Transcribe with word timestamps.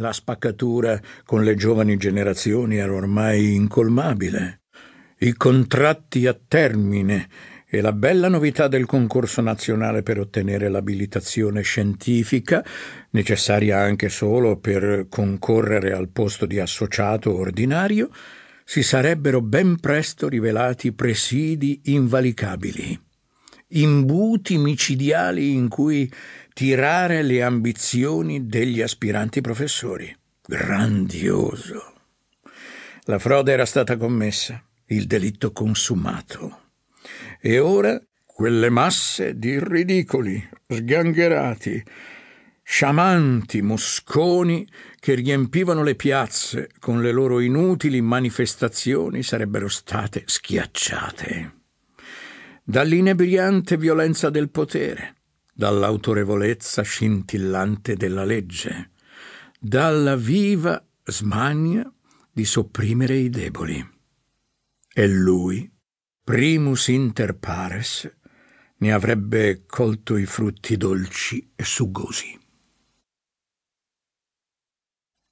La 0.00 0.12
spaccatura 0.12 1.00
con 1.24 1.42
le 1.42 1.56
giovani 1.56 1.96
generazioni 1.96 2.76
era 2.76 2.92
ormai 2.92 3.54
incolmabile. 3.54 4.60
I 5.18 5.32
contratti 5.32 6.28
a 6.28 6.38
termine 6.46 7.28
e 7.66 7.80
la 7.80 7.92
bella 7.92 8.28
novità 8.28 8.68
del 8.68 8.86
concorso 8.86 9.40
nazionale 9.40 10.04
per 10.04 10.20
ottenere 10.20 10.68
l'abilitazione 10.68 11.62
scientifica, 11.62 12.64
necessaria 13.10 13.80
anche 13.80 14.08
solo 14.08 14.58
per 14.58 15.06
concorrere 15.08 15.92
al 15.92 16.08
posto 16.10 16.46
di 16.46 16.60
associato 16.60 17.36
ordinario, 17.36 18.08
si 18.64 18.84
sarebbero 18.84 19.40
ben 19.40 19.80
presto 19.80 20.28
rivelati 20.28 20.92
presidi 20.92 21.80
invalicabili, 21.86 22.98
imbuti 23.68 24.56
micidiali 24.58 25.52
in 25.52 25.68
cui 25.68 26.10
tirare 26.52 27.22
le 27.22 27.42
ambizioni 27.42 28.46
degli 28.46 28.80
aspiranti 28.80 29.40
professori. 29.40 30.14
Grandioso. 30.46 31.92
La 33.02 33.18
frode 33.18 33.52
era 33.52 33.66
stata 33.66 33.96
commessa, 33.96 34.62
il 34.86 35.06
delitto 35.06 35.52
consumato. 35.52 36.60
E 37.40 37.58
ora 37.58 38.00
quelle 38.24 38.70
masse 38.70 39.38
di 39.38 39.58
ridicoli, 39.58 40.48
sgangherati, 40.66 41.82
sciamanti 42.62 43.62
mosconi 43.62 44.68
che 45.00 45.14
riempivano 45.14 45.82
le 45.82 45.94
piazze 45.94 46.70
con 46.78 47.00
le 47.00 47.12
loro 47.12 47.40
inutili 47.40 48.00
manifestazioni 48.00 49.22
sarebbero 49.22 49.68
state 49.68 50.24
schiacciate. 50.26 51.57
Dall'inebriante 52.70 53.78
violenza 53.78 54.28
del 54.28 54.50
potere, 54.50 55.22
dall'autorevolezza 55.54 56.82
scintillante 56.82 57.96
della 57.96 58.24
legge, 58.24 58.90
dalla 59.58 60.16
viva 60.16 60.86
smania 61.02 61.90
di 62.30 62.44
sopprimere 62.44 63.16
i 63.16 63.30
deboli. 63.30 63.82
E 64.92 65.08
lui, 65.08 65.66
primus 66.22 66.88
inter 66.88 67.38
pares, 67.38 68.14
ne 68.76 68.92
avrebbe 68.92 69.64
colto 69.64 70.18
i 70.18 70.26
frutti 70.26 70.76
dolci 70.76 71.52
e 71.56 71.64
sugosi. 71.64 72.38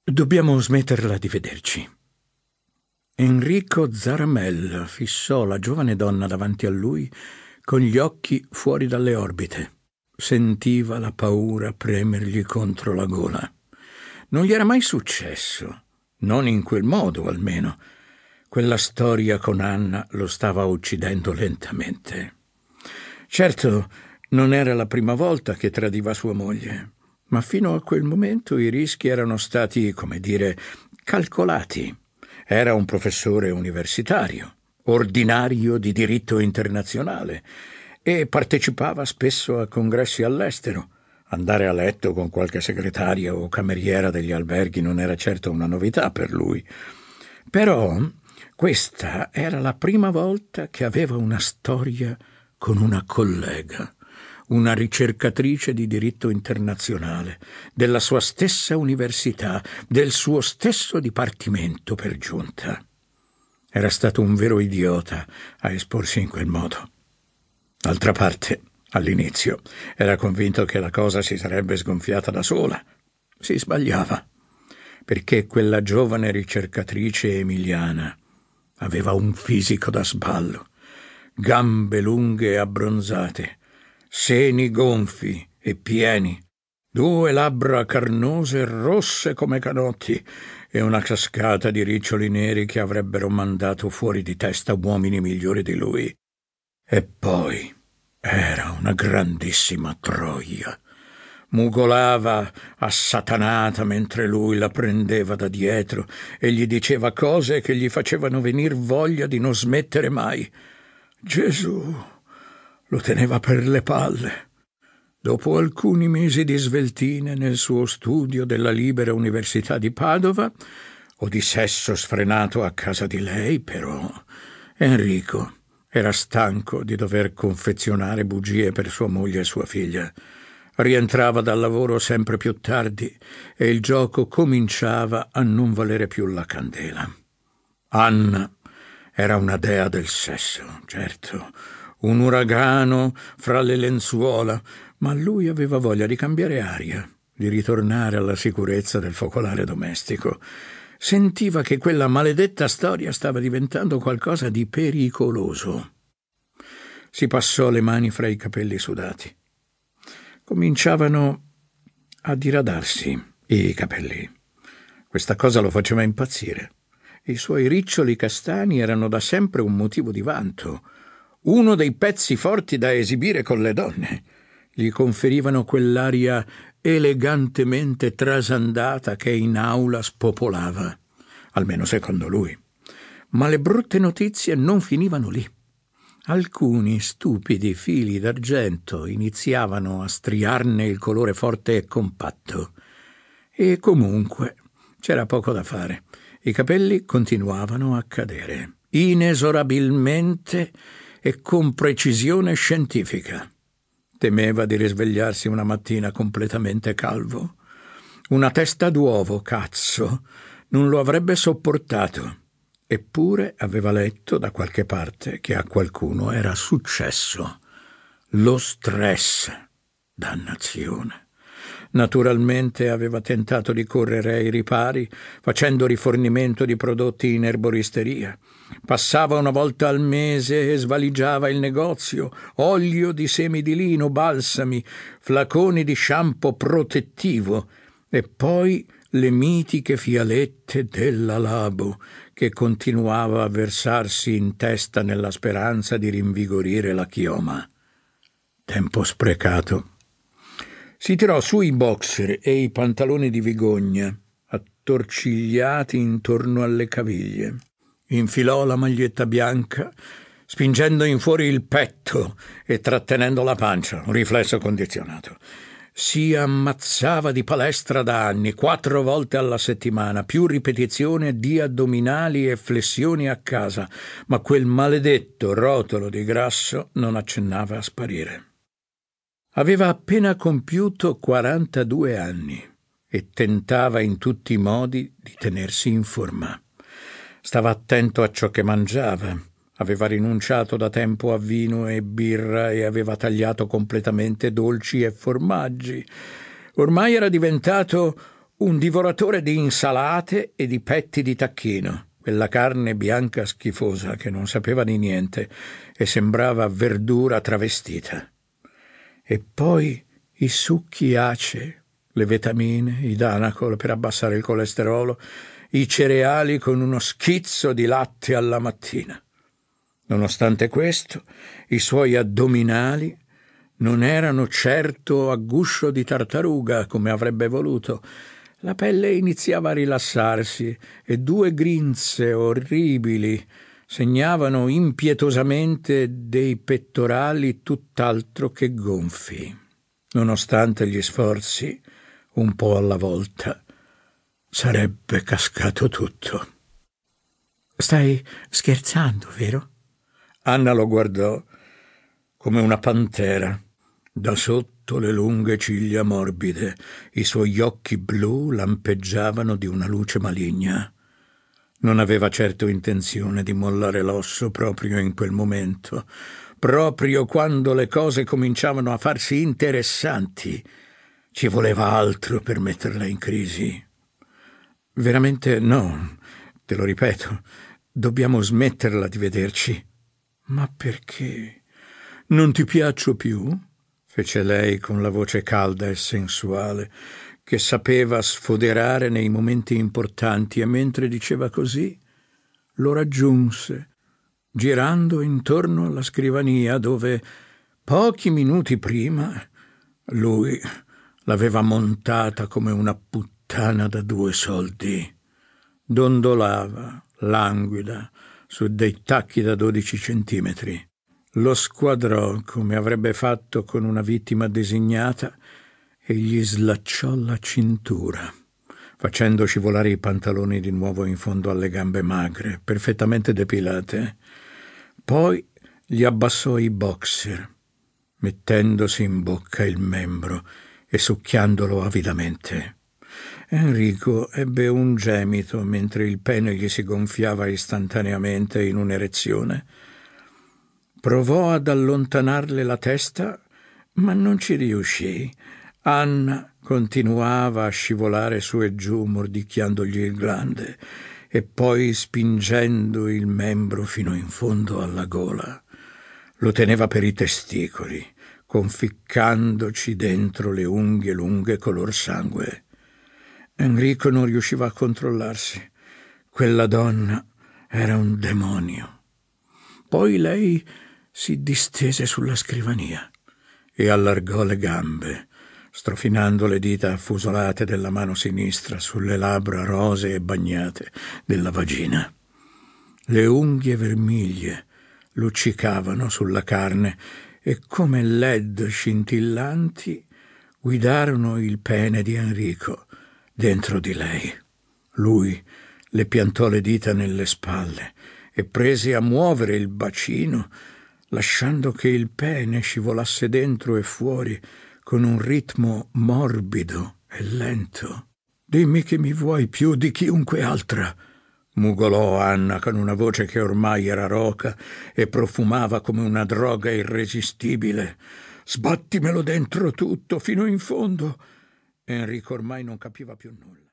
Dobbiamo 0.03 0.59
smetterla 0.59 1.19
di 1.19 1.27
vederci. 1.27 1.96
Enrico 3.19 3.91
Zaramella 3.91 4.85
fissò 4.85 5.43
la 5.43 5.57
giovane 5.57 5.95
donna 5.95 6.27
davanti 6.27 6.67
a 6.67 6.69
lui 6.69 7.11
con 7.63 7.79
gli 7.79 7.97
occhi 7.97 8.45
fuori 8.51 8.85
dalle 8.85 9.15
orbite. 9.15 9.71
Sentiva 10.15 10.99
la 10.99 11.11
paura 11.11 11.73
premergli 11.73 12.43
contro 12.43 12.93
la 12.93 13.05
gola. 13.05 13.51
Non 14.29 14.45
gli 14.45 14.53
era 14.53 14.63
mai 14.65 14.81
successo, 14.81 15.81
non 16.17 16.47
in 16.47 16.61
quel 16.61 16.83
modo 16.83 17.27
almeno 17.27 17.79
quella 18.47 18.77
storia 18.77 19.39
con 19.39 19.61
Anna 19.61 20.05
lo 20.11 20.27
stava 20.27 20.65
uccidendo 20.65 21.33
lentamente. 21.33 22.35
Certo, 23.25 23.89
non 24.29 24.53
era 24.53 24.75
la 24.75 24.85
prima 24.85 25.15
volta 25.15 25.55
che 25.55 25.71
tradiva 25.71 26.13
sua 26.13 26.33
moglie, 26.33 26.91
ma 27.29 27.41
fino 27.41 27.73
a 27.73 27.81
quel 27.81 28.03
momento 28.03 28.59
i 28.59 28.69
rischi 28.69 29.07
erano 29.07 29.37
stati, 29.37 29.91
come 29.91 30.19
dire, 30.19 30.55
calcolati. 31.03 32.05
Era 32.49 32.73
un 32.73 32.85
professore 32.85 33.51
universitario, 33.51 34.55
ordinario 34.83 35.77
di 35.77 35.91
diritto 35.91 36.39
internazionale, 36.39 37.43
e 38.01 38.25
partecipava 38.25 39.03
spesso 39.03 39.59
a 39.59 39.67
congressi 39.67 40.23
all'estero. 40.23 40.91
Andare 41.25 41.67
a 41.67 41.73
letto 41.73 42.13
con 42.13 42.29
qualche 42.29 42.61
segretaria 42.61 43.35
o 43.35 43.49
cameriera 43.49 44.11
degli 44.11 44.31
alberghi 44.31 44.79
non 44.79 45.01
era 45.01 45.15
certo 45.15 45.51
una 45.51 45.67
novità 45.67 46.09
per 46.09 46.31
lui. 46.31 46.65
Però 47.49 47.97
questa 48.55 49.27
era 49.33 49.59
la 49.59 49.73
prima 49.73 50.09
volta 50.09 50.69
che 50.69 50.85
aveva 50.85 51.17
una 51.17 51.39
storia 51.39 52.17
con 52.57 52.77
una 52.77 53.03
collega, 53.05 53.93
una 54.47 54.73
ricercatrice 54.73 55.73
di 55.73 55.87
diritto 55.87 56.29
internazionale, 56.29 57.39
della 57.73 57.99
sua 57.99 58.19
stessa 58.19 58.77
università, 58.77 59.63
del 59.87 60.11
suo 60.11 60.41
stesso 60.41 60.99
dipartimento 60.99 61.95
per 61.95 62.17
giunta. 62.17 62.83
Era 63.69 63.89
stato 63.89 64.21
un 64.21 64.35
vero 64.35 64.59
idiota 64.59 65.25
a 65.59 65.71
esporsi 65.71 66.21
in 66.21 66.29
quel 66.29 66.47
modo. 66.47 66.91
D'altra 67.79 68.11
parte, 68.11 68.61
all'inizio, 68.91 69.59
era 69.95 70.15
convinto 70.15 70.65
che 70.65 70.79
la 70.79 70.89
cosa 70.89 71.21
si 71.21 71.37
sarebbe 71.37 71.75
sgonfiata 71.75 72.31
da 72.31 72.41
sola. 72.41 72.83
Si 73.39 73.57
sbagliava, 73.59 74.25
perché 75.05 75.45
quella 75.45 75.81
giovane 75.81 76.31
ricercatrice 76.31 77.39
emiliana 77.39 78.17
Aveva 78.79 79.13
un 79.13 79.33
fisico 79.33 79.89
da 79.89 80.03
sballo, 80.03 80.67
gambe 81.33 81.99
lunghe 81.99 82.51
e 82.51 82.57
abbronzate, 82.57 83.56
seni 84.09 84.69
gonfi 84.69 85.47
e 85.59 85.75
pieni, 85.75 86.39
due 86.89 87.31
labbra 87.31 87.85
carnose 87.85 88.59
e 88.59 88.65
rosse 88.65 89.33
come 89.33 89.59
canotti 89.59 90.23
e 90.69 90.81
una 90.81 91.01
cascata 91.01 91.71
di 91.71 91.83
riccioli 91.83 92.29
neri 92.29 92.65
che 92.65 92.79
avrebbero 92.79 93.29
mandato 93.29 93.89
fuori 93.89 94.21
di 94.21 94.35
testa 94.35 94.73
uomini 94.73 95.21
migliori 95.21 95.63
di 95.63 95.75
lui. 95.75 96.15
E 96.85 97.03
poi 97.03 97.73
era 98.19 98.75
una 98.77 98.93
grandissima 98.93 99.97
troia 99.99 100.79
mugolava 101.49 102.51
assatanata 102.77 103.83
mentre 103.83 104.27
lui 104.27 104.57
la 104.57 104.69
prendeva 104.69 105.35
da 105.35 105.47
dietro 105.47 106.05
e 106.39 106.51
gli 106.51 106.65
diceva 106.65 107.13
cose 107.13 107.61
che 107.61 107.75
gli 107.75 107.89
facevano 107.89 108.41
venir 108.41 108.75
voglia 108.75 109.27
di 109.27 109.39
non 109.39 109.55
smettere 109.55 110.09
mai. 110.09 110.49
Gesù 111.19 111.95
lo 112.89 112.99
teneva 112.99 113.39
per 113.39 113.67
le 113.67 113.81
palle. 113.81 114.49
Dopo 115.19 115.57
alcuni 115.57 116.07
mesi 116.07 116.43
di 116.43 116.57
sveltine 116.57 117.35
nel 117.35 117.57
suo 117.57 117.85
studio 117.85 118.45
della 118.45 118.71
libera 118.71 119.13
università 119.13 119.77
di 119.77 119.91
Padova, 119.91 120.51
o 121.17 121.29
di 121.29 121.41
sesso 121.41 121.95
sfrenato 121.95 122.63
a 122.63 122.71
casa 122.71 123.07
di 123.07 123.19
lei, 123.19 123.59
però, 123.59 124.11
Enrico 124.77 125.55
era 125.89 126.11
stanco 126.11 126.83
di 126.83 126.95
dover 126.95 127.33
confezionare 127.33 128.25
bugie 128.25 128.71
per 128.71 128.89
sua 128.89 129.07
moglie 129.07 129.39
e 129.39 129.45
sua 129.45 129.65
figlia. 129.65 130.11
Rientrava 130.75 131.41
dal 131.41 131.59
lavoro 131.59 131.97
sempre 131.97 132.37
più 132.37 132.59
tardi 132.59 133.17
e 133.55 133.69
il 133.69 133.79
gioco 133.81 134.27
cominciava 134.27 135.29
a 135.31 135.41
non 135.41 135.73
valere 135.73 136.05
più 136.05 136.27
la 136.27 136.45
candela. 136.45 137.11
Anna 137.89 138.51
era 139.11 139.37
una 139.37 139.57
dea 139.57 139.89
del 139.89 140.07
sesso, 140.07 140.81
certo, 140.85 141.51
un 141.99 142.19
uragano 142.19 143.13
fra 143.15 143.61
le 143.61 143.75
lenzuola, 143.75 144.61
ma 144.99 145.13
lui 145.13 145.47
aveva 145.47 145.77
voglia 145.77 146.05
di 146.05 146.15
cambiare 146.15 146.61
aria, 146.61 147.09
di 147.33 147.47
ritornare 147.47 148.17
alla 148.17 148.35
sicurezza 148.35 148.99
del 148.99 149.13
focolare 149.13 149.63
domestico. 149.63 150.39
Sentiva 150.97 151.61
che 151.61 151.77
quella 151.77 152.07
maledetta 152.07 152.67
storia 152.67 153.11
stava 153.11 153.39
diventando 153.39 153.99
qualcosa 153.99 154.49
di 154.49 154.65
pericoloso. 154.65 155.91
Si 157.09 157.27
passò 157.27 157.69
le 157.69 157.81
mani 157.81 158.09
fra 158.09 158.27
i 158.27 158.35
capelli 158.35 158.77
sudati 158.77 159.35
cominciavano 160.47 161.41
a 162.21 162.35
diradarsi 162.35 163.21
i 163.47 163.73
capelli. 163.73 164.31
Questa 165.05 165.35
cosa 165.35 165.59
lo 165.59 165.69
faceva 165.69 166.03
impazzire. 166.03 166.71
I 167.23 167.35
suoi 167.35 167.67
riccioli 167.67 168.15
castani 168.15 168.79
erano 168.79 169.09
da 169.09 169.19
sempre 169.19 169.61
un 169.61 169.75
motivo 169.75 170.09
di 170.13 170.21
vanto, 170.21 170.83
uno 171.47 171.75
dei 171.75 171.93
pezzi 171.93 172.35
forti 172.35 172.77
da 172.77 172.93
esibire 172.93 173.41
con 173.43 173.61
le 173.61 173.73
donne. 173.73 174.23
Gli 174.73 174.89
conferivano 174.89 175.63
quell'aria 175.63 176.45
elegantemente 176.81 178.15
trasandata 178.15 179.15
che 179.15 179.31
in 179.31 179.57
aula 179.57 180.01
spopolava, 180.01 180.97
almeno 181.51 181.85
secondo 181.85 182.27
lui. 182.27 182.57
Ma 183.29 183.47
le 183.47 183.59
brutte 183.59 183.99
notizie 183.99 184.55
non 184.55 184.81
finivano 184.81 185.29
lì. 185.29 185.45
Alcuni 186.29 186.99
stupidi 186.99 187.73
fili 187.73 188.19
d'argento 188.19 189.05
iniziavano 189.05 190.01
a 190.01 190.07
striarne 190.07 190.85
il 190.85 190.97
colore 190.97 191.33
forte 191.33 191.77
e 191.77 191.85
compatto. 191.85 192.73
E 193.51 193.79
comunque 193.79 194.55
c'era 194.99 195.25
poco 195.25 195.53
da 195.53 195.63
fare. 195.63 196.03
I 196.41 196.51
capelli 196.51 197.05
continuavano 197.05 197.95
a 197.95 198.03
cadere, 198.07 198.79
inesorabilmente 198.89 200.71
e 201.19 201.41
con 201.41 201.73
precisione 201.73 202.53
scientifica. 202.53 203.51
Temeva 204.17 204.65
di 204.65 204.75
risvegliarsi 204.75 205.47
una 205.47 205.63
mattina 205.63 206.11
completamente 206.11 206.93
calvo. 206.93 207.55
Una 208.29 208.49
testa 208.51 208.89
d'uovo, 208.89 209.41
cazzo, 209.41 210.23
non 210.69 210.89
lo 210.89 210.99
avrebbe 210.99 211.35
sopportato. 211.35 212.45
Eppure 212.87 213.53
aveva 213.57 213.91
letto 213.91 214.37
da 214.37 214.51
qualche 214.51 214.85
parte 214.85 215.39
che 215.39 215.55
a 215.55 215.63
qualcuno 215.63 216.31
era 216.31 216.55
successo. 216.55 217.59
Lo 218.31 218.57
stress. 218.57 219.51
Dannazione. 220.13 221.26
Naturalmente 221.91 222.89
aveva 222.89 223.21
tentato 223.21 223.73
di 223.73 223.83
correre 223.85 224.35
ai 224.35 224.49
ripari, 224.49 225.09
facendo 225.41 225.85
rifornimento 225.85 226.65
di 226.65 226.75
prodotti 226.75 227.33
in 227.33 227.45
erboristeria. 227.45 228.37
Passava 228.85 229.37
una 229.39 229.51
volta 229.51 229.87
al 229.87 229.99
mese 229.99 230.71
e 230.71 230.77
svaligiava 230.77 231.49
il 231.49 231.59
negozio, 231.59 232.31
olio 232.55 233.11
di 233.11 233.27
semi 233.27 233.61
di 233.61 233.75
lino, 233.75 234.09
balsami, 234.09 234.83
flaconi 235.19 235.83
di 235.83 235.95
shampoo 235.95 236.53
protettivo 236.53 237.69
e 238.09 238.23
poi 238.23 238.85
le 239.11 239.29
mitiche 239.29 239.95
fialette 239.95 240.85
della 240.85 241.37
Labo, 241.37 241.99
che 242.33 242.51
continuava 242.51 243.43
a 243.43 243.49
versarsi 243.49 244.35
in 244.35 244.57
testa 244.57 245.01
nella 245.01 245.31
speranza 245.31 245.97
di 245.97 246.09
rinvigorire 246.09 246.93
la 246.93 247.05
chioma. 247.05 247.67
Tempo 248.65 249.03
sprecato. 249.03 249.96
Si 250.99 251.15
tirò 251.15 251.39
su 251.41 251.61
i 251.61 251.71
boxer 251.71 252.39
e 252.41 252.63
i 252.63 252.71
pantaloni 252.71 253.29
di 253.29 253.39
vigogna, 253.39 254.13
attorcigliati 254.47 255.95
intorno 255.95 256.63
alle 256.63 256.87
caviglie. 256.87 257.55
Infilò 258.07 258.65
la 258.65 258.75
maglietta 258.75 259.27
bianca, 259.27 259.93
spingendo 260.45 261.03
in 261.03 261.19
fuori 261.19 261.45
il 261.45 261.61
petto 261.63 262.35
e 262.65 262.79
trattenendo 262.79 263.43
la 263.43 263.53
pancia, 263.53 264.01
un 264.05 264.11
riflesso 264.11 264.57
condizionato. 264.57 265.37
Si 265.93 266.33
ammazzava 266.33 267.31
di 267.31 267.43
palestra 267.43 268.01
da 268.01 268.25
anni, 268.25 268.53
quattro 268.53 269.01
volte 269.01 269.37
alla 269.37 269.57
settimana, 269.57 270.23
più 270.23 270.47
ripetizione 270.47 271.37
di 271.37 271.59
addominali 271.59 272.49
e 272.49 272.55
flessioni 272.55 273.29
a 273.29 273.37
casa, 273.37 273.87
ma 274.27 274.39
quel 274.39 274.65
maledetto 274.65 275.53
rotolo 275.53 276.09
di 276.09 276.23
grasso 276.23 276.89
non 276.93 277.15
accennava 277.15 277.77
a 277.77 277.81
sparire. 277.81 278.45
Aveva 279.59 279.87
appena 279.87 280.35
compiuto 280.35 281.17
42 281.17 282.15
anni 282.15 282.63
e 283.09 283.29
tentava 283.33 284.01
in 284.01 284.19
tutti 284.19 284.53
i 284.53 284.57
modi 284.57 285.11
di 285.17 285.33
tenersi 285.35 285.89
in 285.89 286.03
forma. 286.03 286.61
Stava 287.41 287.71
attento 287.71 288.21
a 288.21 288.29
ciò 288.29 288.51
che 288.51 288.61
mangiava. 288.61 289.35
Aveva 289.77 290.05
rinunciato 290.05 290.77
da 290.77 290.91
tempo 290.91 291.33
a 291.33 291.39
vino 291.39 291.87
e 291.87 292.03
birra 292.03 292.71
e 292.71 292.83
aveva 292.83 293.15
tagliato 293.15 293.65
completamente 293.65 294.53
dolci 294.53 295.01
e 295.01 295.09
formaggi. 295.09 296.05
Ormai 296.75 297.15
era 297.15 297.27
diventato 297.27 298.15
un 298.57 298.77
divoratore 298.77 299.41
di 299.41 299.57
insalate 299.57 300.51
e 300.55 300.67
di 300.67 300.81
petti 300.81 301.23
di 301.23 301.35
tacchino, 301.35 302.09
quella 302.21 302.47
carne 302.47 302.93
bianca 302.93 303.43
schifosa 303.43 304.17
che 304.17 304.29
non 304.29 304.45
sapeva 304.45 304.83
di 304.83 304.99
niente 304.99 305.49
e 305.97 306.05
sembrava 306.05 306.67
verdura 306.67 307.41
travestita. 307.41 308.31
E 309.29 309.43
poi 309.53 310.01
i 310.35 310.47
succhi 310.47 311.17
ace, 311.17 311.83
le 312.13 312.25
vitamine, 312.25 313.01
i 313.01 313.17
Danacol 313.17 313.75
per 313.75 313.89
abbassare 313.89 314.37
il 314.37 314.41
colesterolo, 314.41 315.19
i 315.71 315.85
cereali 315.85 316.57
con 316.59 316.79
uno 316.79 316.97
schizzo 316.97 317.73
di 317.73 317.83
latte 317.83 318.35
alla 318.35 318.59
mattina. 318.59 319.21
Nonostante 320.05 320.69
questo, 320.69 321.25
i 321.67 321.79
suoi 321.79 322.15
addominali 322.15 323.17
non 323.79 324.01
erano 324.01 324.47
certo 324.47 325.29
a 325.29 325.35
guscio 325.35 325.91
di 325.91 326.05
tartaruga 326.05 326.85
come 326.85 327.09
avrebbe 327.09 327.49
voluto. 327.49 328.01
La 328.59 328.75
pelle 328.75 329.11
iniziava 329.11 329.71
a 329.71 329.73
rilassarsi 329.73 330.75
e 331.03 331.17
due 331.17 331.53
grinze 331.53 332.31
orribili 332.31 333.45
segnavano 333.89 334.67
impietosamente 334.67 336.07
dei 336.27 336.57
pettorali 336.57 337.63
tutt'altro 337.63 338.51
che 338.51 338.73
gonfi. 338.73 339.57
Nonostante 340.11 340.87
gli 340.87 341.01
sforzi, 341.01 341.81
un 342.33 342.53
po' 342.55 342.75
alla 342.75 342.97
volta, 342.97 343.63
sarebbe 344.49 345.23
cascato 345.23 345.87
tutto. 345.87 346.47
Stai 347.77 348.21
scherzando, 348.49 349.29
vero? 349.37 349.69
Anna 350.43 350.73
lo 350.73 350.85
guardò 350.85 351.41
come 352.35 352.59
una 352.59 352.79
pantera. 352.79 353.59
Da 354.11 354.35
sotto 354.35 354.97
le 354.97 355.11
lunghe 355.13 355.57
ciglia 355.57 356.03
morbide, 356.03 356.75
i 357.13 357.23
suoi 357.23 357.59
occhi 357.61 357.97
blu 357.97 358.51
lampeggiavano 358.51 359.55
di 359.55 359.65
una 359.65 359.87
luce 359.87 360.19
maligna. 360.19 360.91
Non 361.87 361.99
aveva 361.99 362.27
certo 362.27 362.67
intenzione 362.67 363.43
di 363.43 363.53
mollare 363.53 364.01
l'osso 364.01 364.51
proprio 364.51 364.99
in 364.99 365.13
quel 365.13 365.31
momento, 365.31 366.05
proprio 366.59 367.23
quando 367.23 367.73
le 367.73 367.87
cose 367.87 368.25
cominciavano 368.25 368.91
a 368.91 368.97
farsi 368.97 369.41
interessanti. 369.41 370.61
Ci 371.31 371.47
voleva 371.47 371.91
altro 371.91 372.41
per 372.41 372.59
metterla 372.59 373.05
in 373.05 373.17
crisi. 373.17 373.81
Veramente 374.95 375.61
no, 375.61 376.17
te 376.65 376.75
lo 376.75 376.83
ripeto, 376.83 377.41
dobbiamo 377.89 378.41
smetterla 378.41 379.07
di 379.07 379.17
vederci. 379.17 379.85
Ma 380.47 380.69
perché? 380.75 381.63
Non 382.27 382.51
ti 382.51 382.65
piaccio 382.65 383.15
più? 383.15 383.57
fece 384.17 384.41
lei 384.41 384.79
con 384.79 385.03
la 385.03 385.09
voce 385.09 385.43
calda 385.43 385.87
e 385.87 385.93
sensuale 385.93 386.89
che 387.47 387.59
sapeva 387.59 388.21
sfoderare 388.21 389.07
nei 389.07 389.29
momenti 389.29 389.77
importanti 389.77 390.59
e 390.59 390.65
mentre 390.65 391.07
diceva 391.07 391.49
così 391.49 391.97
lo 392.73 392.91
raggiunse, 392.91 393.87
girando 394.51 395.21
intorno 395.21 395.85
alla 395.85 396.01
scrivania 396.01 396.77
dove 396.77 397.23
pochi 397.85 398.31
minuti 398.31 398.77
prima 398.77 399.31
lui 400.07 400.59
l'aveva 401.23 401.61
montata 401.61 402.47
come 402.47 402.71
una 402.71 402.93
puttana 402.93 403.87
da 403.87 404.01
due 404.01 404.33
soldi. 404.33 405.17
Dondolava, 405.85 407.01
languida, 407.19 408.11
su 408.45 408.67
dei 408.67 409.03
tacchi 409.05 409.41
da 409.41 409.55
dodici 409.55 409.95
centimetri. 409.95 410.85
Lo 411.35 411.53
squadrò 411.53 412.41
come 412.43 412.75
avrebbe 412.75 413.13
fatto 413.13 413.63
con 413.63 413.85
una 413.85 414.01
vittima 414.01 414.49
designata 414.49 415.33
e 416.09 416.13
gli 416.15 416.41
slacciò 416.41 417.15
la 417.15 417.37
cintura, 417.37 418.33
facendo 418.95 419.43
scivolare 419.43 419.89
i 419.89 419.97
pantaloni 419.97 420.61
di 420.61 420.71
nuovo 420.71 421.03
in 421.03 421.17
fondo 421.17 421.49
alle 421.49 421.67
gambe 421.67 422.01
magre, 422.01 422.61
perfettamente 422.63 423.33
depilate. 423.33 424.15
Poi 425.03 425.45
gli 425.85 426.05
abbassò 426.05 426.57
i 426.59 426.69
boxer, 426.69 427.53
mettendosi 428.19 429.03
in 429.03 429.21
bocca 429.21 429.65
il 429.65 429.79
membro 429.79 430.47
e 430.87 430.97
succhiandolo 430.97 431.83
avidamente. 431.83 432.77
Enrico 433.49 434.31
ebbe 434.31 434.69
un 434.69 434.95
gemito 434.95 435.61
mentre 435.63 436.07
il 436.07 436.19
pene 436.19 436.55
gli 436.55 436.69
si 436.69 436.83
gonfiava 436.83 437.47
istantaneamente 437.47 438.63
in 438.63 438.77
un'erezione. 438.77 439.65
Provò 441.01 441.51
ad 441.51 441.67
allontanarle 441.67 442.63
la 442.63 442.77
testa, 442.77 443.41
ma 443.95 444.13
non 444.13 444.37
ci 444.39 444.55
riuscì 444.55 445.29
Anna 445.81 446.53
continuava 446.61 447.65
a 447.65 447.69
scivolare 447.69 448.41
su 448.41 448.61
e 448.61 448.75
giù, 448.75 449.05
mordicchiandogli 449.05 449.99
il 449.99 450.13
glande 450.13 450.77
e 451.29 451.43
poi 451.43 451.93
spingendo 451.93 453.07
il 453.09 453.27
membro 453.27 453.83
fino 453.83 454.15
in 454.15 454.27
fondo 454.27 454.81
alla 454.81 455.05
gola. 455.05 455.61
Lo 456.37 456.51
teneva 456.51 456.87
per 456.87 457.03
i 457.03 457.13
testicoli, 457.13 458.05
conficcandoci 458.45 459.95
dentro 459.95 460.51
le 460.51 460.65
unghie 460.65 461.13
lunghe 461.13 461.57
color 461.57 461.93
sangue. 461.93 462.65
Enrico 463.55 464.09
non 464.09 464.25
riusciva 464.25 464.67
a 464.67 464.71
controllarsi. 464.71 465.71
Quella 466.29 466.67
donna 466.67 467.25
era 467.67 467.97
un 467.97 468.19
demonio. 468.19 469.01
Poi 469.89 470.17
lei 470.17 470.65
si 471.11 471.41
distese 471.41 472.05
sulla 472.05 472.35
scrivania 472.35 473.09
e 473.73 473.89
allargò 473.89 474.43
le 474.43 474.57
gambe, 474.57 475.26
strofinando 475.77 476.47
le 476.47 476.57
dita 476.57 476.93
affusolate 476.93 477.63
della 477.63 477.91
mano 477.91 478.15
sinistra 478.15 478.79
sulle 478.79 479.15
labbra 479.15 479.63
rosee 479.63 480.15
e 480.15 480.19
bagnate 480.19 480.91
della 481.23 481.51
vagina. 481.51 482.11
Le 483.05 483.25
unghie 483.27 483.75
vermiglie 483.75 484.65
luccicavano 485.11 486.09
sulla 486.09 486.43
carne 486.43 486.97
e 487.43 487.59
come 487.67 488.01
led 488.01 488.65
scintillanti 488.65 490.03
guidarono 490.59 491.39
il 491.39 491.59
pene 491.59 492.01
di 492.01 492.15
Enrico 492.15 492.87
dentro 493.31 493.79
di 493.79 493.93
lei. 493.93 494.35
Lui 494.93 495.39
le 495.89 496.05
piantò 496.07 496.49
le 496.49 496.61
dita 496.61 496.91
nelle 496.93 497.27
spalle 497.27 497.93
e 498.33 498.45
prese 498.45 498.95
a 498.95 498.99
muovere 498.99 499.55
il 499.55 499.67
bacino, 499.67 500.49
lasciando 501.09 501.71
che 501.71 501.87
il 501.87 502.09
pene 502.09 502.61
scivolasse 502.61 503.29
dentro 503.29 503.77
e 503.77 503.83
fuori 503.83 504.41
con 504.87 505.03
un 505.03 505.19
ritmo 505.19 505.89
morbido 505.95 506.99
e 507.09 507.21
lento. 507.21 508.07
Dimmi 508.45 508.83
che 508.83 508.97
mi 508.97 509.11
vuoi 509.11 509.49
più 509.49 509.75
di 509.75 509.91
chiunque 509.91 510.41
altra, 510.41 510.95
mugolò 511.55 512.21
Anna 512.21 512.59
con 512.59 512.75
una 512.77 512.93
voce 512.93 513.25
che 513.25 513.41
ormai 513.41 513.87
era 513.87 514.07
roca 514.07 514.55
e 514.95 515.07
profumava 515.07 515.81
come 515.81 516.03
una 516.03 516.23
droga 516.23 516.71
irresistibile. 516.71 517.97
Sbattimelo 518.45 519.21
dentro 519.23 519.71
tutto, 519.71 520.19
fino 520.19 520.45
in 520.45 520.57
fondo. 520.57 521.17
Enrico 521.83 522.35
ormai 522.35 522.63
non 522.63 522.77
capiva 522.77 523.17
più 523.17 523.35
nulla. 523.37 523.65